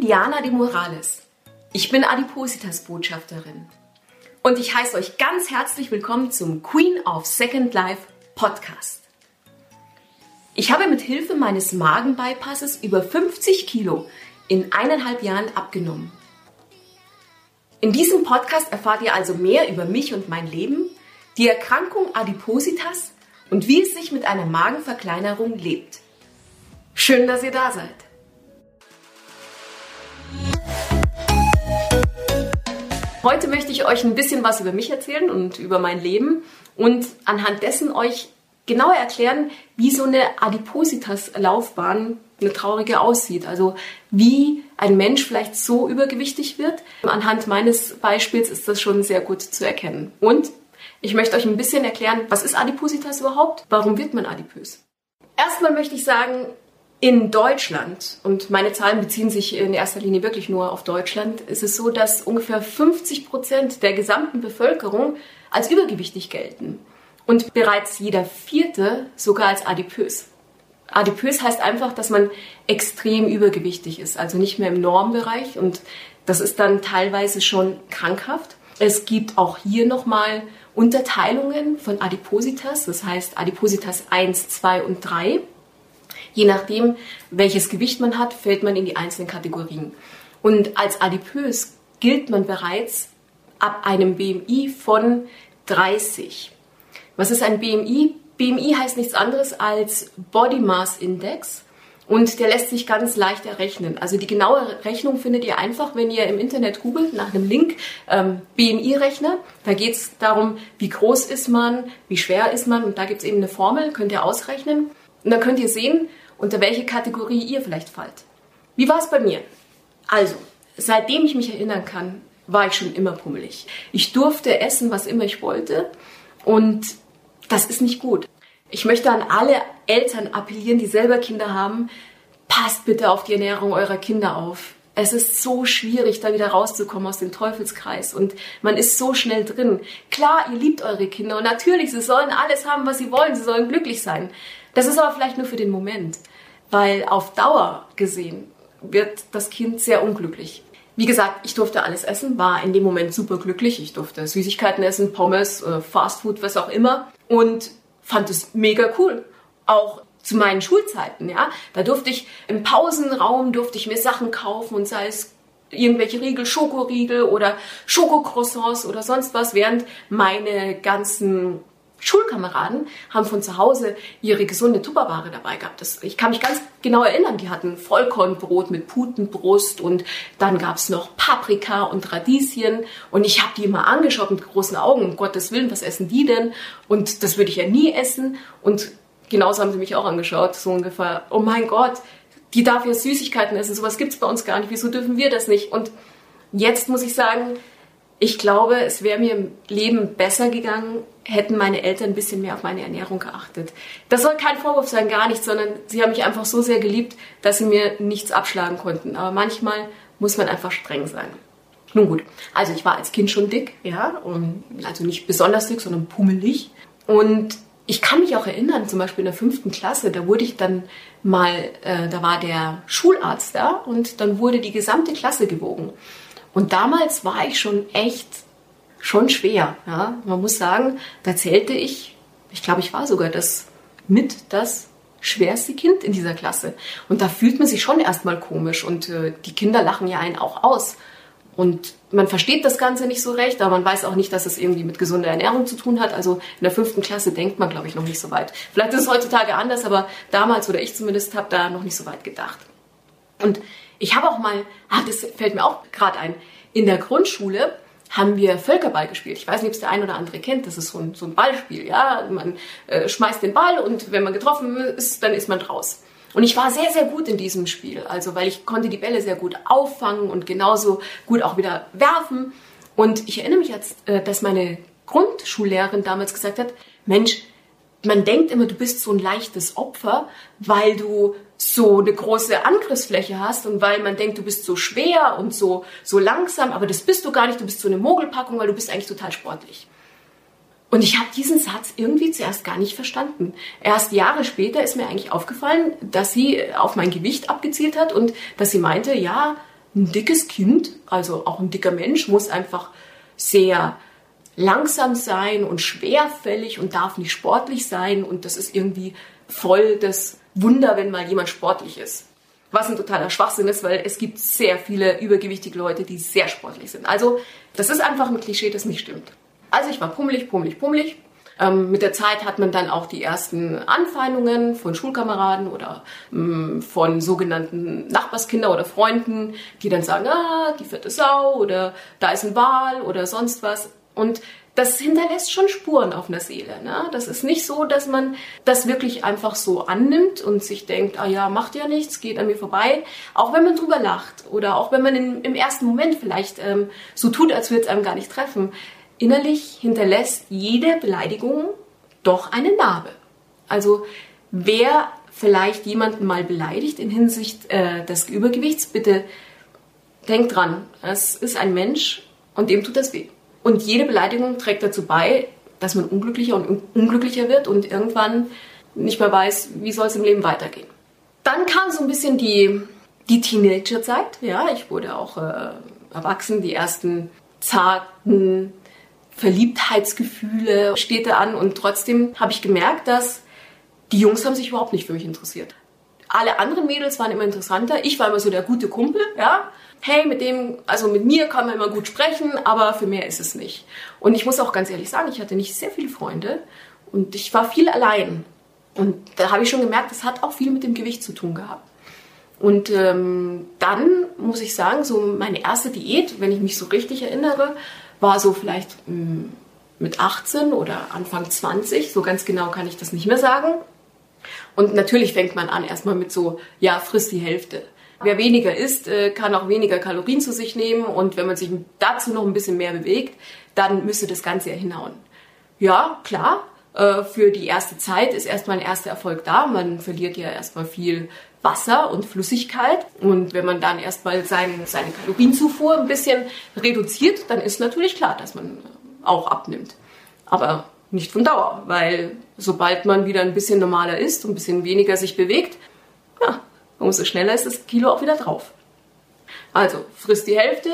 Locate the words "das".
48.68-48.80, 76.24-76.40, 82.84-83.04, 127.48-127.66, 144.76-144.86, 149.32-149.48, 175.80-176.02, 187.22-187.38, 195.30-195.48, 204.08-204.22, 233.28-233.66, 234.52-234.88, 242.64-242.78, 255.06-255.24, 260.66-260.78, 286.86-287.00, 308.44-308.56, 309.96-310.38, 317.76-317.90, 318.70-318.84, 334.76-334.98, 337.10-337.28, 338.66-338.86, 362.96-363.14, 400.10-400.24, 412.96-413.12, 424.26-424.42, 447.66-447.86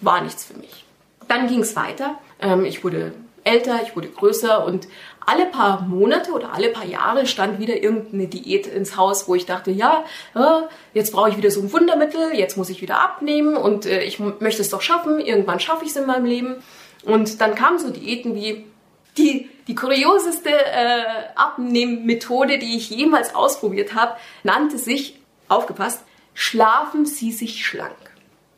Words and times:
war 0.00 0.20
nichts 0.22 0.44
für 0.44 0.54
mich. 0.54 0.84
Dann 1.28 1.48
ging 1.48 1.60
es 1.60 1.76
weiter. 1.76 2.18
Ähm, 2.40 2.64
ich 2.64 2.84
wurde 2.84 3.12
älter, 3.44 3.80
ich 3.82 3.96
wurde 3.96 4.08
größer 4.08 4.64
und 4.64 4.86
alle 5.24 5.46
paar 5.46 5.82
Monate 5.82 6.32
oder 6.32 6.52
alle 6.52 6.68
paar 6.68 6.84
Jahre 6.84 7.26
stand 7.26 7.58
wieder 7.58 7.82
irgendeine 7.82 8.26
Diät 8.26 8.66
ins 8.66 8.96
Haus, 8.96 9.28
wo 9.28 9.34
ich 9.34 9.46
dachte, 9.46 9.70
ja, 9.70 10.04
äh, 10.34 10.62
jetzt 10.94 11.12
brauche 11.12 11.30
ich 11.30 11.36
wieder 11.36 11.50
so 11.50 11.60
ein 11.60 11.72
Wundermittel, 11.72 12.34
jetzt 12.34 12.56
muss 12.56 12.70
ich 12.70 12.82
wieder 12.82 13.00
abnehmen 13.00 13.56
und 13.56 13.86
äh, 13.86 14.02
ich 14.02 14.18
möchte 14.18 14.62
es 14.62 14.70
doch 14.70 14.82
schaffen, 14.82 15.20
irgendwann 15.20 15.60
schaffe 15.60 15.84
ich 15.84 15.90
es 15.90 15.96
in 15.96 16.06
meinem 16.06 16.24
Leben. 16.24 16.56
Und 17.04 17.40
dann 17.40 17.54
kamen 17.54 17.78
so 17.78 17.90
Diäten 17.90 18.34
wie 18.34 18.64
die, 19.16 19.50
die 19.66 19.74
kurioseste 19.74 20.50
äh, 20.50 21.04
Abnehmmethode, 21.34 22.58
die 22.58 22.76
ich 22.76 22.90
jemals 22.90 23.34
ausprobiert 23.34 23.94
habe, 23.94 24.16
nannte 24.42 24.78
sich 24.78 25.18
aufgepasst, 25.48 26.02
schlafen 26.34 27.06
Sie 27.06 27.32
sich 27.32 27.64
schlank. 27.66 27.96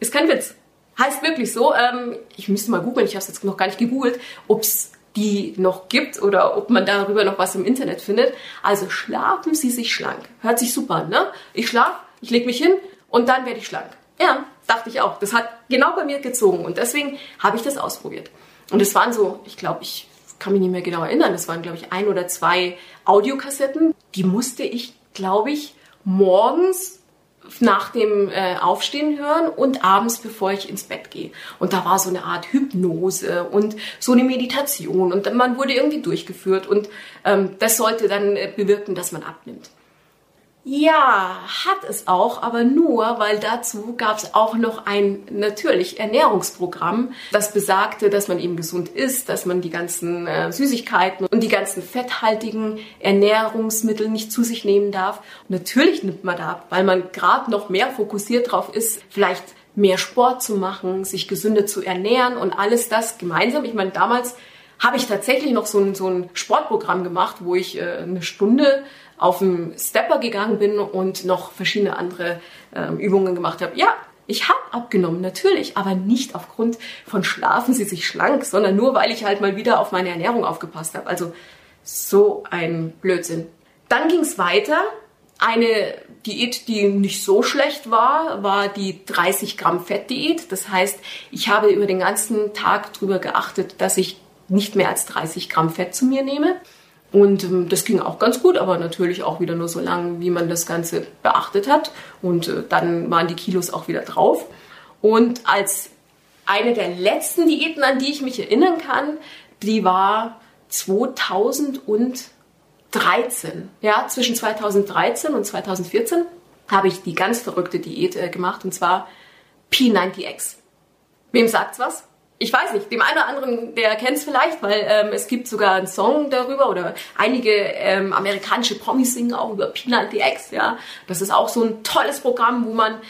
Ist 0.00 0.12
kein 0.12 0.28
Witz. 0.28 0.54
Heißt 0.98 1.22
wirklich 1.22 1.52
so. 1.52 1.74
Ähm, 1.74 2.16
ich 2.36 2.48
müsste 2.48 2.70
mal 2.70 2.80
googeln, 2.80 3.06
ich 3.06 3.14
habe 3.14 3.22
es 3.22 3.28
jetzt 3.28 3.44
noch 3.44 3.56
gar 3.56 3.66
nicht 3.66 3.78
gegoogelt, 3.78 4.20
ob 4.46 4.62
es 4.62 4.92
die 5.16 5.54
noch 5.56 5.88
gibt 5.88 6.20
oder 6.20 6.56
ob 6.56 6.70
man 6.70 6.86
darüber 6.86 7.24
noch 7.24 7.38
was 7.38 7.54
im 7.54 7.64
Internet 7.64 8.00
findet. 8.00 8.34
Also 8.62 8.90
schlafen 8.90 9.54
Sie 9.54 9.70
sich 9.70 9.94
schlank. 9.94 10.28
Hört 10.40 10.58
sich 10.58 10.72
super 10.72 10.96
an, 10.96 11.08
ne? 11.08 11.30
Ich 11.52 11.68
schlafe, 11.68 11.98
ich 12.20 12.30
lege 12.30 12.46
mich 12.46 12.58
hin 12.58 12.74
und 13.08 13.28
dann 13.28 13.44
werde 13.46 13.58
ich 13.58 13.66
schlank. 13.66 13.90
Ja, 14.20 14.44
dachte 14.66 14.90
ich 14.90 15.00
auch. 15.00 15.18
Das 15.18 15.32
hat 15.32 15.48
genau 15.68 15.94
bei 15.94 16.04
mir 16.04 16.20
gezogen 16.20 16.64
und 16.64 16.78
deswegen 16.78 17.18
habe 17.38 17.56
ich 17.56 17.62
das 17.62 17.76
ausprobiert. 17.76 18.30
Und 18.70 18.80
es 18.80 18.94
waren 18.94 19.12
so, 19.12 19.40
ich 19.44 19.56
glaube, 19.56 19.82
ich 19.82 20.08
kann 20.38 20.52
mich 20.52 20.62
nicht 20.62 20.70
mehr 20.70 20.82
genau 20.82 21.02
erinnern, 21.02 21.32
es 21.34 21.48
waren, 21.48 21.62
glaube 21.62 21.78
ich, 21.78 21.92
ein 21.92 22.08
oder 22.08 22.28
zwei 22.28 22.76
Audiokassetten. 23.04 23.94
Die 24.14 24.24
musste 24.24 24.62
ich, 24.62 24.94
glaube 25.14 25.50
ich, 25.50 25.74
morgens 26.04 27.00
nach 27.60 27.90
dem 27.90 28.30
äh, 28.30 28.56
Aufstehen 28.56 29.18
hören 29.18 29.48
und 29.48 29.84
abends, 29.84 30.18
bevor 30.18 30.52
ich 30.52 30.68
ins 30.68 30.84
Bett 30.84 31.10
gehe. 31.10 31.30
Und 31.58 31.72
da 31.72 31.84
war 31.84 31.98
so 31.98 32.08
eine 32.08 32.24
Art 32.24 32.46
Hypnose 32.52 33.44
und 33.44 33.76
so 33.98 34.12
eine 34.12 34.24
Meditation 34.24 35.12
und 35.12 35.32
man 35.34 35.58
wurde 35.58 35.74
irgendwie 35.74 36.00
durchgeführt 36.00 36.66
und 36.66 36.88
ähm, 37.24 37.50
das 37.58 37.76
sollte 37.76 38.08
dann 38.08 38.36
äh, 38.36 38.52
bewirken, 38.54 38.94
dass 38.94 39.12
man 39.12 39.22
abnimmt. 39.22 39.70
Ja, 40.66 41.40
hat 41.46 41.88
es 41.90 42.08
auch, 42.08 42.42
aber 42.42 42.64
nur, 42.64 43.18
weil 43.18 43.38
dazu 43.38 43.94
gab 43.98 44.16
es 44.16 44.32
auch 44.32 44.54
noch 44.56 44.86
ein 44.86 45.20
natürlich 45.30 46.00
Ernährungsprogramm, 46.00 47.12
das 47.32 47.52
besagte, 47.52 48.08
dass 48.08 48.28
man 48.28 48.38
eben 48.38 48.56
gesund 48.56 48.88
isst, 48.88 49.28
dass 49.28 49.44
man 49.44 49.60
die 49.60 49.68
ganzen 49.68 50.26
äh, 50.26 50.50
Süßigkeiten 50.50 51.26
und 51.30 51.42
die 51.42 51.48
ganzen 51.48 51.82
fetthaltigen 51.82 52.78
Ernährungsmittel 52.98 54.08
nicht 54.08 54.32
zu 54.32 54.42
sich 54.42 54.64
nehmen 54.64 54.90
darf. 54.90 55.18
Und 55.48 55.50
natürlich 55.50 56.02
nimmt 56.02 56.24
man 56.24 56.38
da 56.38 56.52
ab, 56.52 56.66
weil 56.70 56.82
man 56.82 57.12
gerade 57.12 57.50
noch 57.50 57.68
mehr 57.68 57.90
fokussiert 57.90 58.50
drauf 58.50 58.74
ist, 58.74 59.02
vielleicht 59.10 59.44
mehr 59.74 59.98
Sport 59.98 60.42
zu 60.42 60.56
machen, 60.56 61.04
sich 61.04 61.28
gesünder 61.28 61.66
zu 61.66 61.82
ernähren 61.82 62.38
und 62.38 62.54
alles 62.54 62.88
das 62.88 63.18
gemeinsam. 63.18 63.66
Ich 63.66 63.74
meine, 63.74 63.90
damals 63.90 64.34
habe 64.78 64.96
ich 64.96 65.06
tatsächlich 65.06 65.52
noch 65.52 65.66
so 65.66 65.78
ein, 65.78 65.94
so 65.94 66.08
ein 66.08 66.30
Sportprogramm 66.32 67.04
gemacht, 67.04 67.36
wo 67.40 67.54
ich 67.54 67.78
äh, 67.78 67.98
eine 67.98 68.22
Stunde 68.22 68.84
auf 69.18 69.38
den 69.38 69.74
Stepper 69.78 70.18
gegangen 70.18 70.58
bin 70.58 70.78
und 70.78 71.24
noch 71.24 71.52
verschiedene 71.52 71.96
andere 71.96 72.40
äh, 72.74 72.92
Übungen 72.94 73.34
gemacht 73.34 73.62
habe. 73.62 73.76
Ja, 73.76 73.94
ich 74.26 74.48
habe 74.48 74.58
abgenommen, 74.70 75.20
natürlich, 75.20 75.76
aber 75.76 75.94
nicht 75.94 76.34
aufgrund 76.34 76.78
von 77.06 77.24
Schlafen 77.24 77.74
sie 77.74 77.84
sich 77.84 78.06
schlank, 78.06 78.44
sondern 78.44 78.76
nur, 78.76 78.94
weil 78.94 79.10
ich 79.10 79.24
halt 79.24 79.40
mal 79.40 79.56
wieder 79.56 79.80
auf 79.80 79.92
meine 79.92 80.08
Ernährung 80.08 80.44
aufgepasst 80.44 80.94
habe. 80.94 81.06
Also 81.06 81.32
so 81.82 82.44
ein 82.50 82.92
Blödsinn. 83.02 83.46
Dann 83.88 84.08
ging 84.08 84.20
es 84.20 84.38
weiter. 84.38 84.80
Eine 85.38 85.94
Diät, 86.24 86.68
die 86.68 86.88
nicht 86.88 87.22
so 87.22 87.42
schlecht 87.42 87.90
war, 87.90 88.42
war 88.42 88.68
die 88.68 89.04
30 89.04 89.58
Gramm 89.58 89.84
Fett-Diät. 89.84 90.50
Das 90.50 90.70
heißt, 90.70 90.98
ich 91.30 91.48
habe 91.48 91.68
über 91.68 91.86
den 91.86 91.98
ganzen 91.98 92.54
Tag 92.54 92.94
darüber 92.94 93.18
geachtet, 93.18 93.74
dass 93.78 93.98
ich 93.98 94.18
nicht 94.48 94.74
mehr 94.74 94.88
als 94.88 95.04
30 95.06 95.50
Gramm 95.50 95.70
Fett 95.70 95.94
zu 95.94 96.06
mir 96.06 96.22
nehme. 96.22 96.56
Und 97.14 97.44
ähm, 97.44 97.68
das 97.68 97.84
ging 97.84 98.00
auch 98.00 98.18
ganz 98.18 98.42
gut, 98.42 98.58
aber 98.58 98.76
natürlich 98.76 99.22
auch 99.22 99.38
wieder 99.38 99.54
nur 99.54 99.68
so 99.68 99.78
lang, 99.78 100.18
wie 100.18 100.30
man 100.30 100.48
das 100.48 100.66
Ganze 100.66 101.06
beachtet 101.22 101.68
hat. 101.68 101.92
Und 102.20 102.48
äh, 102.48 102.64
dann 102.68 103.08
waren 103.08 103.28
die 103.28 103.36
Kilos 103.36 103.72
auch 103.72 103.86
wieder 103.86 104.00
drauf. 104.00 104.46
Und 105.00 105.42
als 105.44 105.90
eine 106.44 106.74
der 106.74 106.88
letzten 106.88 107.46
Diäten, 107.46 107.84
an 107.84 108.00
die 108.00 108.10
ich 108.10 108.20
mich 108.20 108.40
erinnern 108.40 108.78
kann, 108.78 109.16
die 109.62 109.84
war 109.84 110.40
2013. 110.70 113.70
Ja, 113.80 114.08
zwischen 114.08 114.34
2013 114.34 115.34
und 115.34 115.44
2014 115.44 116.24
habe 116.68 116.88
ich 116.88 117.04
die 117.04 117.14
ganz 117.14 117.42
verrückte 117.42 117.78
Diät 117.78 118.16
äh, 118.16 118.28
gemacht 118.28 118.64
und 118.64 118.74
zwar 118.74 119.06
P90X. 119.70 120.56
Wem 121.30 121.46
sagt's 121.46 121.78
was? 121.78 122.08
Ich 122.38 122.52
weiß 122.52 122.72
nicht, 122.72 122.90
dem 122.90 123.00
einen 123.00 123.16
oder 123.16 123.28
anderen, 123.28 123.74
der 123.74 123.94
kennt 123.96 124.16
es 124.16 124.24
vielleicht, 124.24 124.62
weil 124.62 124.84
ähm, 124.88 125.08
es 125.12 125.28
gibt 125.28 125.46
sogar 125.46 125.74
einen 125.74 125.86
Song 125.86 126.30
darüber 126.30 126.68
oder 126.68 126.94
einige 127.16 127.52
ähm, 127.52 128.12
amerikanische 128.12 128.78
Promis 128.78 129.14
singen 129.14 129.34
auch 129.34 129.52
über 129.52 129.70
P90X, 129.70 130.52
ja. 130.52 130.78
Das 131.06 131.22
ist 131.22 131.32
auch 131.32 131.48
so 131.48 131.64
ein 131.64 131.84
tolles 131.84 132.20
Programm, 132.20 132.66
wo 132.66 132.74
man 132.74 133.00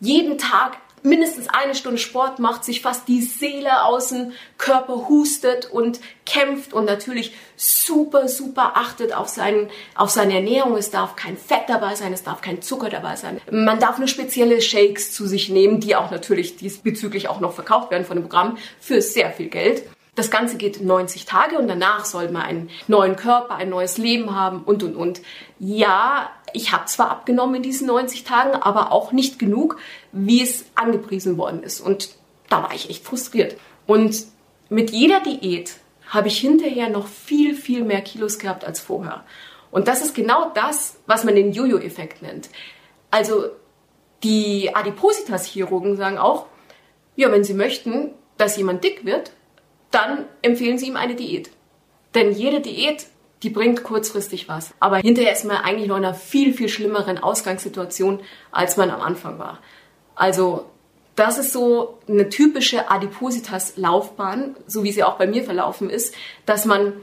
jeden 0.00 0.36
Tag 0.36 0.78
mindestens 1.02 1.48
eine 1.48 1.74
Stunde 1.74 1.98
Sport 1.98 2.38
macht, 2.38 2.64
sich 2.64 2.80
fast 2.80 3.08
die 3.08 3.22
Seele 3.22 3.84
aus 3.84 4.08
dem 4.08 4.32
Körper 4.58 5.08
hustet 5.08 5.66
und 5.70 6.00
kämpft 6.26 6.72
und 6.72 6.84
natürlich 6.84 7.34
super, 7.56 8.28
super 8.28 8.72
achtet 8.76 9.14
auf, 9.14 9.28
seinen, 9.28 9.68
auf 9.94 10.10
seine 10.10 10.34
Ernährung. 10.34 10.76
Es 10.76 10.90
darf 10.90 11.16
kein 11.16 11.36
Fett 11.36 11.64
dabei 11.68 11.94
sein, 11.94 12.12
es 12.12 12.22
darf 12.22 12.40
kein 12.40 12.62
Zucker 12.62 12.90
dabei 12.90 13.16
sein. 13.16 13.40
Man 13.50 13.80
darf 13.80 13.98
nur 13.98 14.08
spezielle 14.08 14.60
Shakes 14.60 15.12
zu 15.12 15.26
sich 15.26 15.48
nehmen, 15.48 15.80
die 15.80 15.96
auch 15.96 16.10
natürlich 16.10 16.56
diesbezüglich 16.56 17.28
auch 17.28 17.40
noch 17.40 17.52
verkauft 17.52 17.90
werden 17.90 18.04
von 18.04 18.16
dem 18.16 18.24
Programm 18.24 18.58
für 18.80 19.02
sehr 19.02 19.32
viel 19.32 19.48
Geld. 19.48 19.82
Das 20.14 20.30
Ganze 20.30 20.58
geht 20.58 20.82
90 20.82 21.24
Tage 21.24 21.58
und 21.58 21.68
danach 21.68 22.04
soll 22.04 22.30
man 22.30 22.42
einen 22.42 22.70
neuen 22.86 23.16
Körper, 23.16 23.54
ein 23.54 23.70
neues 23.70 23.96
Leben 23.96 24.36
haben 24.36 24.62
und, 24.62 24.82
und, 24.82 24.94
und. 24.94 25.22
Ja, 25.58 26.30
ich 26.52 26.72
habe 26.72 26.86
zwar 26.86 27.10
abgenommen 27.10 27.56
in 27.56 27.62
diesen 27.62 27.86
90 27.86 28.24
Tagen, 28.24 28.54
aber 28.54 28.92
auch 28.92 29.12
nicht 29.12 29.38
genug, 29.38 29.78
wie 30.12 30.42
es 30.42 30.64
angepriesen 30.74 31.38
worden 31.38 31.62
ist. 31.62 31.80
Und 31.80 32.10
da 32.48 32.62
war 32.62 32.74
ich 32.74 32.90
echt 32.90 33.04
frustriert. 33.04 33.56
Und 33.86 34.24
mit 34.68 34.90
jeder 34.90 35.20
Diät 35.20 35.76
habe 36.08 36.28
ich 36.28 36.38
hinterher 36.38 36.88
noch 36.88 37.06
viel, 37.06 37.54
viel 37.54 37.84
mehr 37.84 38.02
Kilos 38.02 38.38
gehabt 38.38 38.64
als 38.64 38.80
vorher. 38.80 39.24
Und 39.70 39.88
das 39.88 40.02
ist 40.02 40.14
genau 40.14 40.50
das, 40.54 40.98
was 41.06 41.24
man 41.24 41.34
den 41.34 41.52
Jojo-Effekt 41.52 42.22
nennt. 42.22 42.50
Also 43.10 43.46
die 44.22 44.74
Adipositas-Chirurgen 44.74 45.96
sagen 45.96 46.18
auch, 46.18 46.46
ja, 47.16 47.32
wenn 47.32 47.44
sie 47.44 47.54
möchten, 47.54 48.10
dass 48.36 48.56
jemand 48.56 48.84
dick 48.84 49.04
wird, 49.04 49.32
dann 49.90 50.26
empfehlen 50.40 50.78
Sie 50.78 50.88
ihm 50.88 50.96
eine 50.96 51.14
Diät. 51.14 51.50
Denn 52.14 52.32
jede 52.32 52.60
Diät, 52.60 53.06
die 53.42 53.50
bringt 53.50 53.82
kurzfristig 53.82 54.48
was. 54.48 54.72
Aber 54.80 54.98
hinterher 54.98 55.32
ist 55.32 55.44
man 55.44 55.56
eigentlich 55.56 55.88
noch 55.88 55.96
in 55.96 56.04
einer 56.04 56.14
viel, 56.14 56.54
viel 56.54 56.68
schlimmeren 56.68 57.18
Ausgangssituation, 57.18 58.20
als 58.50 58.76
man 58.76 58.90
am 58.90 59.00
Anfang 59.00 59.38
war. 59.38 59.58
Also 60.14 60.66
das 61.16 61.38
ist 61.38 61.52
so 61.52 61.98
eine 62.08 62.28
typische 62.28 62.90
Adipositas-Laufbahn, 62.90 64.56
so 64.66 64.82
wie 64.84 64.92
sie 64.92 65.04
auch 65.04 65.18
bei 65.18 65.26
mir 65.26 65.44
verlaufen 65.44 65.90
ist, 65.90 66.14
dass 66.46 66.64
man 66.64 66.94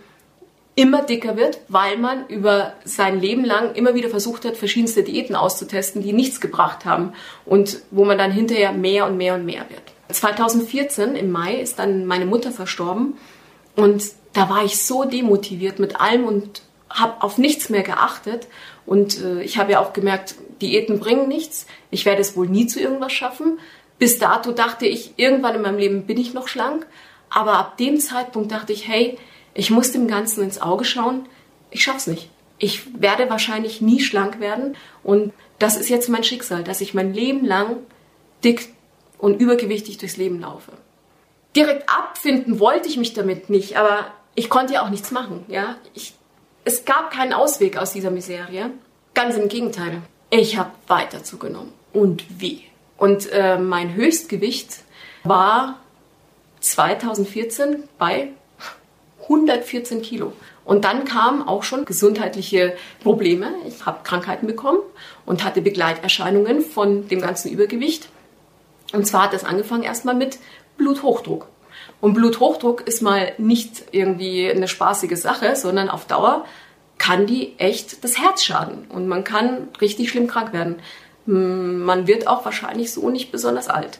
immer 0.75 1.01
dicker 1.01 1.35
wird, 1.35 1.59
weil 1.67 1.97
man 1.97 2.27
über 2.27 2.73
sein 2.85 3.19
Leben 3.19 3.43
lang 3.43 3.75
immer 3.75 3.95
wieder 3.95 4.09
versucht 4.09 4.45
hat, 4.45 4.55
verschiedenste 4.55 5.03
Diäten 5.03 5.35
auszutesten, 5.35 6.01
die 6.01 6.13
nichts 6.13 6.39
gebracht 6.39 6.85
haben 6.85 7.13
und 7.45 7.79
wo 7.91 8.05
man 8.05 8.17
dann 8.17 8.31
hinterher 8.31 8.71
mehr 8.71 9.05
und 9.05 9.17
mehr 9.17 9.35
und 9.35 9.45
mehr 9.45 9.65
wird. 9.69 9.81
2014 10.09 11.15
im 11.15 11.31
Mai 11.31 11.55
ist 11.55 11.79
dann 11.79 12.05
meine 12.05 12.25
Mutter 12.25 12.51
verstorben 12.51 13.17
und 13.75 14.03
da 14.33 14.49
war 14.49 14.63
ich 14.63 14.81
so 14.81 15.03
demotiviert 15.03 15.79
mit 15.79 15.99
allem 15.99 16.25
und 16.25 16.61
habe 16.89 17.21
auf 17.21 17.37
nichts 17.37 17.69
mehr 17.69 17.83
geachtet 17.83 18.47
und 18.85 19.21
äh, 19.21 19.41
ich 19.43 19.57
habe 19.57 19.73
ja 19.73 19.79
auch 19.79 19.93
gemerkt, 19.93 20.35
Diäten 20.61 20.99
bringen 20.99 21.27
nichts. 21.27 21.67
Ich 21.91 22.05
werde 22.05 22.21
es 22.21 22.35
wohl 22.35 22.47
nie 22.47 22.67
zu 22.67 22.79
irgendwas 22.79 23.13
schaffen. 23.13 23.59
Bis 23.99 24.17
dato 24.17 24.51
dachte 24.51 24.87
ich, 24.87 25.13
irgendwann 25.17 25.55
in 25.55 25.61
meinem 25.61 25.77
Leben 25.77 26.05
bin 26.05 26.17
ich 26.17 26.33
noch 26.33 26.47
schlank, 26.47 26.87
aber 27.29 27.53
ab 27.53 27.77
dem 27.77 27.99
Zeitpunkt 27.99 28.51
dachte 28.51 28.73
ich, 28.73 28.87
hey, 28.87 29.17
ich 29.53 29.69
muss 29.69 29.91
dem 29.91 30.07
Ganzen 30.07 30.43
ins 30.43 30.61
Auge 30.61 30.85
schauen. 30.85 31.27
Ich 31.69 31.83
schaff's 31.83 32.07
nicht. 32.07 32.29
Ich 32.57 32.99
werde 32.99 33.29
wahrscheinlich 33.29 33.81
nie 33.81 33.99
schlank 33.99 34.39
werden 34.39 34.75
und 35.03 35.33
das 35.59 35.77
ist 35.77 35.89
jetzt 35.89 36.09
mein 36.09 36.23
Schicksal, 36.23 36.63
dass 36.63 36.81
ich 36.81 36.93
mein 36.93 37.13
Leben 37.13 37.45
lang 37.45 37.77
dick 38.43 38.69
und 39.17 39.39
übergewichtig 39.39 39.97
durchs 39.97 40.17
Leben 40.17 40.39
laufe. 40.39 40.71
Direkt 41.55 41.89
abfinden 41.89 42.59
wollte 42.59 42.87
ich 42.87 42.97
mich 42.97 43.13
damit 43.13 43.49
nicht, 43.49 43.77
aber 43.77 44.11
ich 44.39 44.49
konnte 44.49 44.75
ja 44.75 44.85
auch 44.85 44.89
nichts 44.89 45.11
machen. 45.11 45.43
Ja? 45.49 45.75
Ich, 45.93 46.13
es 46.63 46.85
gab 46.85 47.11
keinen 47.11 47.33
Ausweg 47.33 47.75
aus 47.75 47.91
dieser 47.91 48.09
Miserie. 48.09 48.71
Ganz 49.13 49.35
im 49.35 49.49
Gegenteil. 49.49 50.01
Ich 50.29 50.57
habe 50.57 50.71
weiter 50.87 51.25
zugenommen. 51.25 51.73
Und 51.91 52.23
wie? 52.39 52.63
Und 52.95 53.29
äh, 53.33 53.57
mein 53.57 53.95
Höchstgewicht 53.95 54.77
war 55.25 55.81
2014 56.61 57.83
bei 57.97 58.29
114 59.23 60.01
Kilo. 60.01 60.31
Und 60.63 60.85
dann 60.85 61.03
kamen 61.03 61.45
auch 61.45 61.63
schon 61.63 61.83
gesundheitliche 61.83 62.77
Probleme. 63.03 63.51
Ich 63.67 63.85
habe 63.85 64.03
Krankheiten 64.03 64.47
bekommen 64.47 64.79
und 65.25 65.43
hatte 65.43 65.61
Begleiterscheinungen 65.61 66.61
von 66.61 67.09
dem 67.09 67.19
ganzen 67.19 67.51
Übergewicht. 67.51 68.07
Und 68.93 69.05
zwar 69.05 69.23
hat 69.23 69.33
das 69.33 69.43
angefangen 69.43 69.83
erstmal 69.83 70.15
mit 70.15 70.39
Bluthochdruck. 70.77 71.47
Und 72.01 72.13
Bluthochdruck 72.13 72.87
ist 72.87 73.01
mal 73.01 73.33
nicht 73.37 73.83
irgendwie 73.91 74.49
eine 74.49 74.67
spaßige 74.67 75.17
Sache, 75.19 75.55
sondern 75.55 75.89
auf 75.89 76.05
Dauer 76.05 76.45
kann 76.97 77.25
die 77.25 77.57
echt 77.57 78.03
das 78.03 78.19
Herz 78.19 78.43
schaden 78.43 78.85
und 78.89 79.07
man 79.07 79.23
kann 79.23 79.69
richtig 79.81 80.09
schlimm 80.09 80.27
krank 80.27 80.53
werden. 80.53 80.79
Hm, 81.25 81.79
man 81.79 82.07
wird 82.07 82.27
auch 82.27 82.45
wahrscheinlich 82.45 82.91
so 82.91 83.09
nicht 83.09 83.31
besonders 83.31 83.67
alt. 83.67 83.99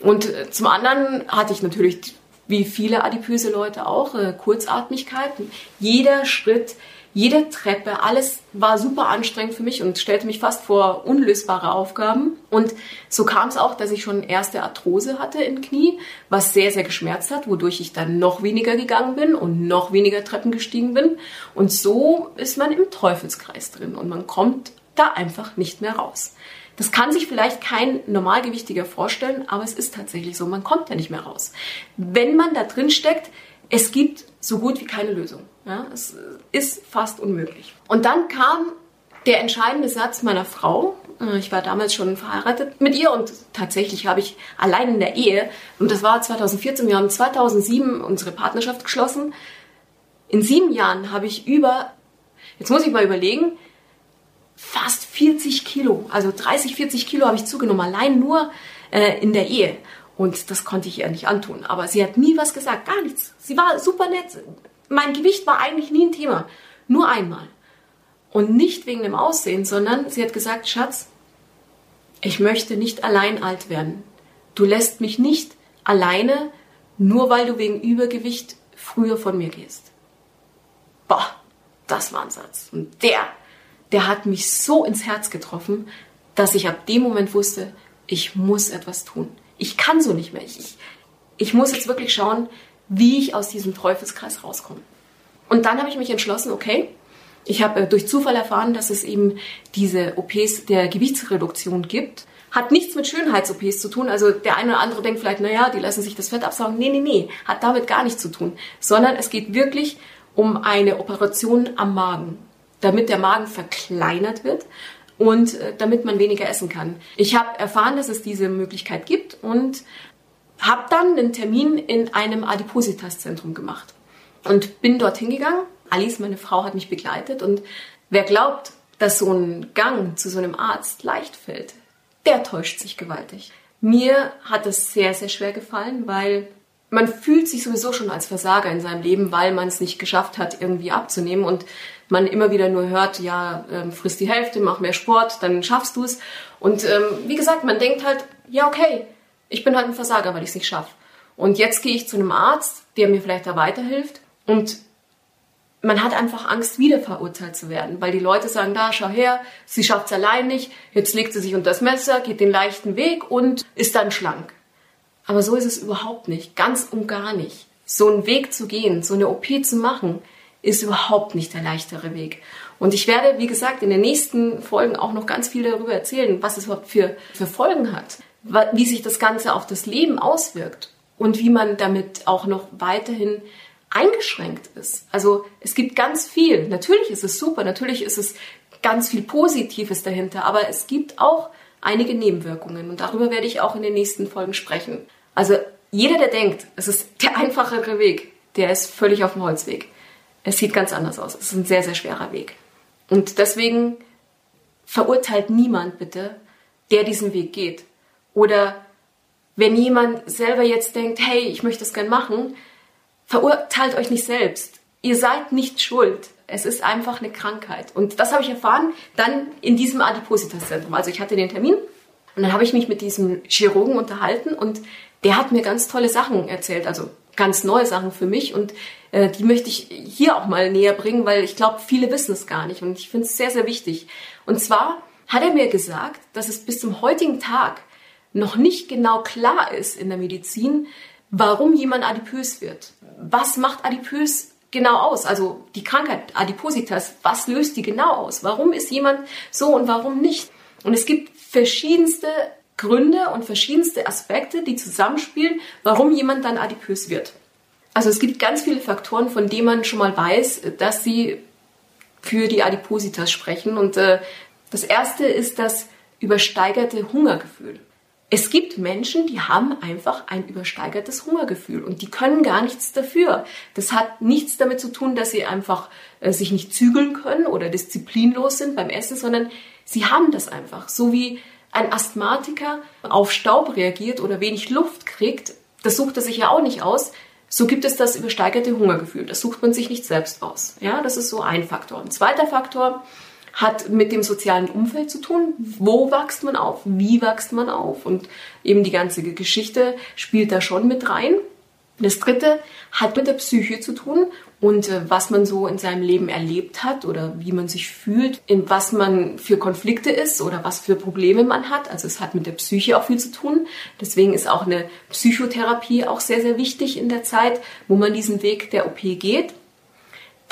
Und 0.00 0.26
äh, 0.26 0.50
zum 0.50 0.66
anderen 0.66 1.24
hatte 1.28 1.52
ich 1.52 1.62
natürlich, 1.62 2.14
wie 2.46 2.64
viele 2.64 3.04
adipöse 3.04 3.50
Leute 3.50 3.86
auch, 3.86 4.14
äh, 4.14 4.34
Kurzatmigkeit. 4.36 5.32
Jeder 5.80 6.24
Schritt, 6.26 6.74
jede 7.14 7.48
Treppe, 7.48 8.02
alles 8.02 8.40
war 8.52 8.76
super 8.76 9.06
anstrengend 9.06 9.54
für 9.54 9.62
mich 9.62 9.82
und 9.82 9.98
stellte 9.98 10.26
mich 10.26 10.40
fast 10.40 10.64
vor 10.64 11.06
unlösbare 11.06 11.70
Aufgaben. 11.70 12.32
Und 12.50 12.74
so 13.08 13.24
kam 13.24 13.48
es 13.48 13.56
auch, 13.56 13.76
dass 13.76 13.92
ich 13.92 14.02
schon 14.02 14.24
erste 14.24 14.64
Arthrose 14.64 15.20
hatte 15.20 15.42
im 15.42 15.60
Knie, 15.60 16.00
was 16.28 16.52
sehr, 16.52 16.72
sehr 16.72 16.82
geschmerzt 16.82 17.30
hat, 17.30 17.46
wodurch 17.46 17.80
ich 17.80 17.92
dann 17.92 18.18
noch 18.18 18.42
weniger 18.42 18.76
gegangen 18.76 19.14
bin 19.14 19.36
und 19.36 19.68
noch 19.68 19.92
weniger 19.92 20.24
Treppen 20.24 20.50
gestiegen 20.50 20.92
bin. 20.92 21.18
Und 21.54 21.70
so 21.70 22.30
ist 22.36 22.58
man 22.58 22.72
im 22.72 22.90
Teufelskreis 22.90 23.70
drin 23.70 23.94
und 23.94 24.08
man 24.08 24.26
kommt 24.26 24.72
da 24.96 25.12
einfach 25.12 25.56
nicht 25.56 25.80
mehr 25.80 25.94
raus. 25.94 26.34
Das 26.76 26.90
kann 26.90 27.12
sich 27.12 27.28
vielleicht 27.28 27.60
kein 27.60 28.00
Normalgewichtiger 28.08 28.84
vorstellen, 28.84 29.48
aber 29.48 29.62
es 29.62 29.74
ist 29.74 29.94
tatsächlich 29.94 30.36
so, 30.36 30.46
man 30.46 30.64
kommt 30.64 30.90
da 30.90 30.96
nicht 30.96 31.10
mehr 31.10 31.20
raus. 31.20 31.52
Wenn 31.96 32.34
man 32.34 32.54
da 32.54 32.64
drin 32.64 32.90
steckt, 32.90 33.30
es 33.70 33.92
gibt 33.92 34.24
so 34.40 34.58
gut 34.58 34.80
wie 34.80 34.86
keine 34.86 35.12
Lösung. 35.12 35.42
Ja, 35.64 35.86
es 35.92 36.14
ist 36.52 36.84
fast 36.86 37.20
unmöglich. 37.20 37.74
Und 37.88 38.04
dann 38.04 38.28
kam 38.28 38.72
der 39.26 39.40
entscheidende 39.40 39.88
Satz 39.88 40.22
meiner 40.22 40.44
Frau. 40.44 40.96
Äh, 41.20 41.38
ich 41.38 41.50
war 41.52 41.62
damals 41.62 41.94
schon 41.94 42.16
verheiratet 42.16 42.80
mit 42.80 42.94
ihr 42.94 43.10
und 43.12 43.32
tatsächlich 43.52 44.06
habe 44.06 44.20
ich 44.20 44.36
allein 44.58 44.88
in 44.88 45.00
der 45.00 45.16
Ehe, 45.16 45.48
und 45.78 45.90
das 45.90 46.02
war 46.02 46.20
2014, 46.20 46.86
wir 46.86 46.96
haben 46.96 47.08
2007 47.08 48.02
unsere 48.02 48.32
Partnerschaft 48.32 48.84
geschlossen. 48.84 49.32
In 50.28 50.42
sieben 50.42 50.72
Jahren 50.72 51.12
habe 51.12 51.26
ich 51.26 51.46
über, 51.46 51.92
jetzt 52.58 52.70
muss 52.70 52.86
ich 52.86 52.92
mal 52.92 53.04
überlegen, 53.04 53.52
fast 54.56 55.04
40 55.04 55.64
Kilo, 55.64 56.06
also 56.10 56.32
30, 56.34 56.76
40 56.76 57.06
Kilo 57.06 57.26
habe 57.26 57.36
ich 57.36 57.46
zugenommen, 57.46 57.80
allein 57.80 58.20
nur 58.20 58.50
äh, 58.90 59.20
in 59.20 59.32
der 59.32 59.48
Ehe. 59.48 59.76
Und 60.16 60.50
das 60.50 60.64
konnte 60.64 60.88
ich 60.88 61.00
ihr 61.00 61.08
nicht 61.08 61.26
antun. 61.26 61.64
Aber 61.64 61.88
sie 61.88 62.04
hat 62.04 62.16
nie 62.16 62.36
was 62.36 62.54
gesagt, 62.54 62.86
gar 62.86 63.02
nichts. 63.02 63.34
Sie 63.38 63.56
war 63.56 63.80
super 63.80 64.08
nett. 64.08 64.38
Mein 64.88 65.12
Gewicht 65.12 65.46
war 65.46 65.58
eigentlich 65.58 65.90
nie 65.90 66.06
ein 66.06 66.12
Thema. 66.12 66.48
Nur 66.88 67.08
einmal. 67.08 67.48
Und 68.30 68.54
nicht 68.54 68.86
wegen 68.86 69.02
dem 69.02 69.14
Aussehen, 69.14 69.64
sondern 69.64 70.10
sie 70.10 70.22
hat 70.22 70.32
gesagt, 70.32 70.68
Schatz, 70.68 71.08
ich 72.20 72.40
möchte 72.40 72.76
nicht 72.76 73.04
allein 73.04 73.42
alt 73.42 73.68
werden. 73.68 74.02
Du 74.54 74.64
lässt 74.64 75.00
mich 75.00 75.18
nicht 75.18 75.52
alleine, 75.84 76.50
nur 76.98 77.30
weil 77.30 77.46
du 77.46 77.58
wegen 77.58 77.80
Übergewicht 77.80 78.56
früher 78.76 79.16
von 79.16 79.38
mir 79.38 79.48
gehst. 79.48 79.90
Boah, 81.08 81.34
das 81.86 82.12
war 82.12 82.22
ein 82.22 82.30
Satz. 82.30 82.68
Und 82.72 83.02
der, 83.02 83.20
der 83.92 84.06
hat 84.06 84.26
mich 84.26 84.50
so 84.50 84.84
ins 84.84 85.04
Herz 85.04 85.30
getroffen, 85.30 85.88
dass 86.34 86.54
ich 86.54 86.68
ab 86.68 86.86
dem 86.86 87.02
Moment 87.02 87.34
wusste, 87.34 87.72
ich 88.06 88.34
muss 88.34 88.70
etwas 88.70 89.04
tun 89.04 89.28
ich 89.58 89.76
kann 89.76 90.00
so 90.00 90.12
nicht 90.12 90.32
mehr. 90.32 90.42
Ich, 90.42 90.76
ich, 91.36 91.54
muss 91.54 91.72
jetzt 91.72 91.88
wirklich 91.88 92.12
schauen, 92.12 92.48
wie 92.88 93.18
ich 93.18 93.34
aus 93.34 93.48
diesem 93.48 93.74
Teufelskreis 93.74 94.44
rauskomme. 94.44 94.80
Und 95.48 95.66
dann 95.66 95.78
habe 95.78 95.88
ich 95.88 95.96
mich 95.96 96.10
entschlossen, 96.10 96.52
okay, 96.52 96.88
ich 97.44 97.62
habe 97.62 97.80
äh, 97.80 97.86
durch 97.86 98.08
Zufall 98.08 98.36
erfahren, 98.36 98.74
dass 98.74 98.90
es 98.90 99.04
eben 99.04 99.38
diese 99.74 100.14
OPs 100.16 100.66
der 100.66 100.88
Gewichtsreduktion 100.88 101.86
gibt. 101.88 102.26
Hat 102.50 102.70
nichts 102.70 102.94
mit 102.94 103.06
Schönheits-OPs 103.06 103.80
zu 103.80 103.88
tun. 103.88 104.08
Also 104.08 104.30
der 104.30 104.56
eine 104.56 104.72
oder 104.72 104.80
andere 104.80 105.02
denkt 105.02 105.20
vielleicht, 105.20 105.40
naja, 105.40 105.70
die 105.70 105.80
lassen 105.80 106.02
sich 106.02 106.14
das 106.14 106.28
Fett 106.28 106.44
absaugen. 106.44 106.78
Nee, 106.78 106.90
nee, 106.90 107.00
nee, 107.00 107.28
hat 107.44 107.62
damit 107.62 107.86
gar 107.86 108.04
nichts 108.04 108.22
zu 108.22 108.30
tun. 108.30 108.56
Sondern 108.80 109.16
es 109.16 109.28
geht 109.28 109.54
wirklich 109.54 109.98
um 110.34 110.56
eine 110.56 110.98
Operation 110.98 111.70
am 111.76 111.94
Magen, 111.94 112.38
damit 112.80 113.08
der 113.08 113.18
Magen 113.18 113.46
verkleinert 113.46 114.44
wird 114.44 114.66
und 115.18 115.54
äh, 115.54 115.74
damit 115.76 116.04
man 116.04 116.18
weniger 116.18 116.48
essen 116.48 116.68
kann. 116.68 116.96
Ich 117.16 117.36
habe 117.36 117.58
erfahren, 117.58 117.96
dass 117.96 118.08
es 118.08 118.22
diese 118.22 118.48
Möglichkeit 118.48 119.06
gibt 119.06 119.38
und 119.42 119.82
habe 120.64 120.84
dann 120.90 121.18
einen 121.18 121.32
Termin 121.32 121.78
in 121.78 122.14
einem 122.14 122.44
Adipositas-Zentrum 122.44 123.54
gemacht 123.54 123.94
und 124.44 124.80
bin 124.80 124.98
dorthin 124.98 125.30
gegangen. 125.30 125.62
Alice, 125.90 126.18
meine 126.18 126.38
Frau, 126.38 126.64
hat 126.64 126.74
mich 126.74 126.88
begleitet 126.88 127.42
und 127.42 127.62
wer 128.10 128.22
glaubt, 128.22 128.72
dass 128.98 129.18
so 129.18 129.32
ein 129.32 129.72
Gang 129.74 130.18
zu 130.18 130.30
so 130.30 130.38
einem 130.38 130.54
Arzt 130.54 131.02
leicht 131.02 131.36
fällt, 131.36 131.74
der 132.26 132.42
täuscht 132.42 132.80
sich 132.80 132.96
gewaltig. 132.96 133.52
Mir 133.80 134.32
hat 134.44 134.66
es 134.66 134.92
sehr, 134.94 135.12
sehr 135.12 135.28
schwer 135.28 135.52
gefallen, 135.52 136.06
weil 136.06 136.48
man 136.88 137.08
fühlt 137.08 137.48
sich 137.48 137.62
sowieso 137.64 137.92
schon 137.92 138.10
als 138.10 138.26
Versager 138.26 138.70
in 138.70 138.80
seinem 138.80 139.02
Leben, 139.02 139.32
weil 139.32 139.52
man 139.52 139.68
es 139.68 139.80
nicht 139.80 139.98
geschafft 139.98 140.38
hat, 140.38 140.60
irgendwie 140.62 140.90
abzunehmen 140.90 141.44
und 141.44 141.66
man 142.08 142.26
immer 142.26 142.50
wieder 142.50 142.68
nur 142.68 142.88
hört, 142.88 143.18
ja, 143.18 143.64
ähm, 143.70 143.92
frisst 143.92 144.20
die 144.20 144.30
Hälfte, 144.30 144.60
mach 144.60 144.80
mehr 144.80 144.92
Sport, 144.92 145.42
dann 145.42 145.62
schaffst 145.62 145.96
du 145.96 146.04
es. 146.04 146.20
Und 146.60 146.84
ähm, 146.84 147.02
wie 147.26 147.34
gesagt, 147.34 147.64
man 147.64 147.78
denkt 147.78 148.04
halt, 148.04 148.24
ja, 148.48 148.68
okay, 148.68 149.06
ich 149.48 149.64
bin 149.64 149.76
halt 149.76 149.86
ein 149.86 149.94
Versager, 149.94 150.34
weil 150.34 150.42
ich 150.42 150.50
es 150.50 150.54
nicht 150.54 150.66
schaffe. 150.66 150.90
Und 151.36 151.58
jetzt 151.58 151.82
gehe 151.82 151.94
ich 151.94 152.08
zu 152.08 152.16
einem 152.16 152.32
Arzt, 152.32 152.84
der 152.96 153.08
mir 153.08 153.20
vielleicht 153.20 153.46
da 153.46 153.56
weiterhilft 153.56 154.20
und 154.46 154.76
man 155.84 156.02
hat 156.02 156.14
einfach 156.14 156.48
Angst, 156.48 156.78
wieder 156.78 156.98
verurteilt 156.98 157.56
zu 157.56 157.68
werden, 157.68 158.00
weil 158.00 158.10
die 158.10 158.18
Leute 158.18 158.48
sagen, 158.48 158.72
da, 158.72 158.92
schau 158.92 159.08
her, 159.08 159.40
sie 159.66 159.84
schafft 159.84 160.06
es 160.06 160.12
allein 160.12 160.46
nicht, 160.46 160.72
jetzt 160.92 161.14
legt 161.14 161.34
sie 161.34 161.40
sich 161.40 161.54
unter 161.54 161.70
das 161.70 161.82
Messer, 161.82 162.20
geht 162.20 162.40
den 162.40 162.50
leichten 162.50 162.96
Weg 162.96 163.30
und 163.30 163.66
ist 163.74 163.94
dann 163.94 164.10
schlank. 164.10 164.54
Aber 165.26 165.42
so 165.42 165.54
ist 165.56 165.66
es 165.66 165.78
überhaupt 165.78 166.28
nicht, 166.28 166.56
ganz 166.56 166.88
und 166.90 167.06
gar 167.06 167.34
nicht. 167.34 167.66
So 167.84 168.08
einen 168.08 168.26
Weg 168.26 168.52
zu 168.54 168.66
gehen, 168.66 169.02
so 169.02 169.14
eine 169.14 169.28
OP 169.28 169.46
zu 169.62 169.76
machen, 169.76 170.22
ist 170.62 170.82
überhaupt 170.82 171.34
nicht 171.34 171.52
der 171.52 171.62
leichtere 171.62 172.14
Weg. 172.14 172.42
Und 172.78 172.94
ich 172.94 173.06
werde, 173.06 173.38
wie 173.38 173.46
gesagt, 173.46 173.82
in 173.82 173.90
den 173.90 174.00
nächsten 174.00 174.62
Folgen 174.62 174.96
auch 174.96 175.12
noch 175.12 175.26
ganz 175.26 175.48
viel 175.48 175.62
darüber 175.62 175.92
erzählen, 175.92 176.42
was 176.42 176.56
es 176.56 176.64
überhaupt 176.64 176.88
für, 176.88 177.16
für 177.34 177.46
Folgen 177.46 177.92
hat, 177.94 178.18
wie 178.44 178.84
sich 178.84 179.02
das 179.02 179.18
Ganze 179.18 179.54
auf 179.54 179.66
das 179.66 179.86
Leben 179.86 180.18
auswirkt 180.18 180.90
und 181.18 181.38
wie 181.38 181.50
man 181.50 181.76
damit 181.76 182.26
auch 182.26 182.46
noch 182.46 182.68
weiterhin 182.72 183.42
eingeschränkt 183.90 184.68
ist. 184.76 185.06
Also 185.12 185.44
es 185.60 185.74
gibt 185.74 185.96
ganz 185.96 186.28
viel. 186.28 186.68
Natürlich 186.68 187.10
ist 187.10 187.24
es 187.24 187.38
super, 187.38 187.64
natürlich 187.64 188.02
ist 188.02 188.18
es 188.18 188.34
ganz 188.82 189.08
viel 189.08 189.22
Positives 189.22 190.02
dahinter, 190.02 190.44
aber 190.44 190.68
es 190.68 190.86
gibt 190.86 191.18
auch 191.18 191.50
einige 191.80 192.14
Nebenwirkungen 192.14 192.90
und 192.90 193.00
darüber 193.00 193.30
werde 193.30 193.46
ich 193.46 193.60
auch 193.60 193.76
in 193.76 193.82
den 193.82 193.94
nächsten 193.94 194.26
Folgen 194.26 194.54
sprechen. 194.54 195.06
Also 195.34 195.56
jeder, 195.90 196.18
der 196.18 196.28
denkt, 196.28 196.66
es 196.76 196.88
ist 196.88 197.22
der 197.22 197.36
einfachere 197.36 197.98
Weg, 197.98 198.32
der 198.56 198.70
ist 198.70 198.92
völlig 198.92 199.24
auf 199.24 199.34
dem 199.34 199.42
Holzweg. 199.42 199.88
Es 200.42 200.58
sieht 200.58 200.74
ganz 200.74 200.92
anders 200.92 201.18
aus. 201.18 201.34
Es 201.34 201.46
ist 201.46 201.52
ein 201.52 201.64
sehr, 201.64 201.82
sehr 201.82 201.94
schwerer 201.94 202.32
Weg. 202.32 202.56
Und 203.08 203.38
deswegen 203.38 203.96
verurteilt 204.84 205.50
niemand 205.50 205.98
bitte, 205.98 206.36
der 206.90 207.04
diesen 207.04 207.32
Weg 207.32 207.52
geht. 207.52 207.84
Oder 208.34 208.84
wenn 209.56 209.76
jemand 209.76 210.28
selber 210.30 210.62
jetzt 210.62 210.94
denkt, 210.96 211.20
hey, 211.20 211.40
ich 211.40 211.62
möchte 211.62 211.80
das 211.80 211.94
gern 211.94 212.08
machen, 212.08 212.56
verurteilt 213.26 213.96
euch 213.96 214.10
nicht 214.10 214.24
selbst. 214.24 214.80
Ihr 215.02 215.16
seid 215.16 215.52
nicht 215.52 215.80
schuld. 215.80 216.28
Es 216.46 216.66
ist 216.66 216.82
einfach 216.82 217.20
eine 217.20 217.30
Krankheit. 217.30 217.94
Und 217.94 218.20
das 218.20 218.32
habe 218.32 218.42
ich 218.42 218.50
erfahren 218.50 218.92
dann 219.16 219.46
in 219.60 219.76
diesem 219.76 220.00
Adipositas-Zentrum. 220.00 220.92
Also 220.92 221.10
ich 221.10 221.20
hatte 221.20 221.36
den 221.36 221.48
Termin 221.48 221.74
und 222.36 222.42
dann 222.42 222.52
habe 222.52 222.64
ich 222.64 222.72
mich 222.72 222.88
mit 222.88 223.00
diesem 223.00 223.42
Chirurgen 223.46 223.96
unterhalten 223.96 224.54
und 224.54 224.80
der 225.22 225.36
hat 225.36 225.52
mir 225.52 225.62
ganz 225.62 225.88
tolle 225.88 226.08
Sachen 226.08 226.48
erzählt, 226.48 226.86
also 226.86 227.08
ganz 227.36 227.64
neue 227.64 227.86
Sachen 227.86 228.12
für 228.12 228.26
mich 228.26 228.54
und 228.54 228.74
äh, 229.10 229.30
die 229.30 229.44
möchte 229.44 229.68
ich 229.68 229.88
hier 229.90 230.36
auch 230.36 230.46
mal 230.46 230.70
näher 230.70 230.92
bringen, 230.92 231.24
weil 231.24 231.42
ich 231.44 231.56
glaube, 231.56 231.80
viele 231.84 232.10
wissen 232.10 232.32
es 232.32 232.46
gar 232.46 232.66
nicht 232.66 232.82
und 232.82 232.98
ich 232.98 233.08
finde 233.08 233.26
es 233.26 233.36
sehr, 233.36 233.50
sehr 233.50 233.66
wichtig. 233.66 234.06
Und 234.46 234.60
zwar 234.60 235.02
hat 235.28 235.42
er 235.42 235.52
mir 235.52 235.68
gesagt, 235.68 236.20
dass 236.32 236.48
es 236.48 236.64
bis 236.64 236.80
zum 236.80 237.00
heutigen 237.00 237.40
Tag 237.40 237.80
noch 238.34 238.56
nicht 238.56 238.88
genau 238.88 239.22
klar 239.22 239.72
ist 239.72 239.96
in 239.98 240.10
der 240.10 240.18
Medizin, 240.18 240.88
warum 241.30 241.74
jemand 241.74 242.04
adipös 242.04 242.60
wird. 242.60 242.92
Was 243.18 243.56
macht 243.56 243.84
adipös 243.84 244.50
genau 244.70 244.98
aus? 244.98 245.24
Also 245.24 245.64
die 245.74 245.84
Krankheit 245.84 246.34
Adipositas, 246.34 247.14
was 247.22 247.46
löst 247.46 247.76
die 247.76 247.82
genau 247.82 248.10
aus? 248.10 248.44
Warum 248.44 248.72
ist 248.72 248.90
jemand 248.90 249.20
so 249.50 249.74
und 249.74 249.88
warum 249.88 250.20
nicht? 250.20 250.50
Und 250.82 250.92
es 250.92 251.06
gibt 251.06 251.34
verschiedenste 251.38 252.28
Gründe 252.76 253.30
und 253.32 253.44
verschiedenste 253.44 254.06
Aspekte, 254.06 254.64
die 254.64 254.76
zusammenspielen, 254.76 255.60
warum 255.84 256.12
jemand 256.12 256.44
dann 256.44 256.58
adipös 256.58 257.08
wird. 257.08 257.32
Also 257.94 258.10
es 258.10 258.18
gibt 258.18 258.40
ganz 258.40 258.62
viele 258.62 258.80
Faktoren, 258.80 259.30
von 259.30 259.48
denen 259.48 259.66
man 259.66 259.84
schon 259.84 260.00
mal 260.00 260.16
weiß, 260.16 260.62
dass 260.78 261.04
sie 261.04 261.38
für 262.20 262.48
die 262.48 262.64
Adipositas 262.64 263.30
sprechen. 263.30 263.78
Und 263.78 263.96
äh, 263.96 264.18
das 264.70 264.82
erste 264.82 265.24
ist 265.26 265.60
das 265.60 265.86
übersteigerte 266.18 267.12
Hungergefühl. 267.12 267.78
Es 268.34 268.50
gibt 268.50 268.78
Menschen, 268.78 269.28
die 269.28 269.40
haben 269.40 269.80
einfach 269.80 270.24
ein 270.26 270.48
übersteigertes 270.48 271.24
Hungergefühl 271.24 271.84
und 271.84 272.02
die 272.02 272.10
können 272.10 272.42
gar 272.42 272.62
nichts 272.62 272.90
dafür. 272.90 273.44
Das 273.74 273.92
hat 273.92 274.20
nichts 274.20 274.56
damit 274.56 274.80
zu 274.80 274.90
tun, 274.90 275.14
dass 275.14 275.30
sie 275.30 275.44
einfach 275.44 275.88
äh, 276.18 276.32
sich 276.32 276.50
nicht 276.50 276.74
zügeln 276.74 277.12
können 277.12 277.46
oder 277.46 277.68
disziplinlos 277.68 278.58
sind 278.58 278.74
beim 278.74 278.90
Essen, 278.90 279.16
sondern 279.16 279.52
sie 279.84 280.06
haben 280.06 280.32
das 280.32 280.48
einfach. 280.48 280.88
So 280.88 281.12
wie 281.12 281.38
ein 281.70 281.92
Asthmatiker 281.92 282.80
auf 283.04 283.30
Staub 283.30 283.76
reagiert 283.76 284.20
oder 284.20 284.40
wenig 284.40 284.68
Luft 284.68 285.06
kriegt, 285.06 285.54
das 285.84 285.96
sucht 285.96 286.16
er 286.16 286.22
sich 286.24 286.38
ja 286.38 286.48
auch 286.48 286.60
nicht 286.60 286.82
aus. 286.82 287.12
So 287.48 287.68
gibt 287.68 287.84
es 287.84 287.94
das 287.94 288.16
übersteigerte 288.16 288.76
Hungergefühl. 288.76 289.26
Das 289.26 289.40
sucht 289.40 289.62
man 289.62 289.72
sich 289.72 289.90
nicht 289.90 290.06
selbst 290.06 290.42
aus. 290.42 290.74
Ja, 290.80 291.02
das 291.02 291.16
ist 291.16 291.30
so 291.30 291.40
ein 291.40 291.62
Faktor. 291.62 292.00
Ein 292.00 292.10
zweiter 292.10 292.48
Faktor 292.48 293.04
hat 293.54 293.88
mit 293.88 294.12
dem 294.12 294.22
sozialen 294.22 294.68
Umfeld 294.68 295.10
zu 295.10 295.20
tun. 295.20 295.54
Wo 295.58 296.10
wächst 296.10 296.42
man 296.42 296.56
auf? 296.56 296.80
Wie 296.84 297.22
wächst 297.22 297.52
man 297.52 297.70
auf? 297.70 298.04
Und 298.04 298.28
eben 298.62 298.84
die 298.84 298.90
ganze 298.90 299.22
Geschichte 299.22 299.94
spielt 300.16 300.52
da 300.52 300.60
schon 300.60 300.88
mit 300.88 301.08
rein. 301.08 301.34
Das 302.00 302.18
dritte 302.18 302.58
hat 302.90 303.16
mit 303.16 303.28
der 303.28 303.34
Psyche 303.34 303.78
zu 303.78 303.92
tun 303.92 304.26
und 304.60 304.88
äh, 304.88 305.08
was 305.08 305.30
man 305.30 305.46
so 305.46 305.68
in 305.68 305.78
seinem 305.78 306.02
Leben 306.02 306.28
erlebt 306.28 306.82
hat 306.82 307.04
oder 307.04 307.34
wie 307.38 307.52
man 307.52 307.68
sich 307.68 307.88
fühlt, 307.88 308.40
in 308.46 308.68
was 308.68 308.90
man 308.90 309.38
für 309.38 309.58
Konflikte 309.58 310.10
ist 310.10 310.40
oder 310.40 310.64
was 310.64 310.80
für 310.80 310.96
Probleme 310.96 311.44
man 311.44 311.70
hat. 311.70 311.88
Also 311.90 312.08
es 312.08 312.18
hat 312.18 312.34
mit 312.34 312.46
der 312.46 312.52
Psyche 312.52 312.98
auch 312.98 313.04
viel 313.04 313.18
zu 313.18 313.30
tun. 313.30 313.68
Deswegen 314.00 314.32
ist 314.34 314.48
auch 314.48 314.66
eine 314.66 314.86
Psychotherapie 315.10 316.04
auch 316.04 316.18
sehr, 316.18 316.40
sehr 316.40 316.58
wichtig 316.58 316.98
in 316.98 317.08
der 317.08 317.22
Zeit, 317.22 317.60
wo 317.86 317.94
man 317.94 318.12
diesen 318.12 318.42
Weg 318.42 318.72
der 318.72 318.86
OP 318.86 318.98
geht. 319.00 319.54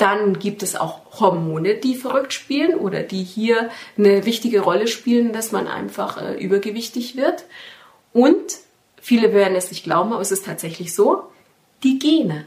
Dann 0.03 0.37
gibt 0.37 0.63
es 0.63 0.75
auch 0.75 0.99
Hormone, 1.21 1.75
die 1.75 1.95
verrückt 1.95 2.33
spielen 2.33 2.75
oder 2.75 3.03
die 3.03 3.23
hier 3.23 3.69
eine 3.97 4.25
wichtige 4.25 4.59
Rolle 4.59 4.87
spielen, 4.87 5.31
dass 5.31 5.53
man 5.53 5.65
einfach 5.65 6.21
äh, 6.21 6.33
übergewichtig 6.33 7.15
wird. 7.15 7.45
Und 8.11 8.57
viele 9.01 9.33
werden 9.33 9.55
es 9.55 9.71
nicht 9.71 9.85
glauben, 9.85 10.11
aber 10.11 10.21
es 10.21 10.33
ist 10.33 10.45
tatsächlich 10.45 10.93
so, 10.93 11.23
die 11.83 11.99
Gene. 11.99 12.45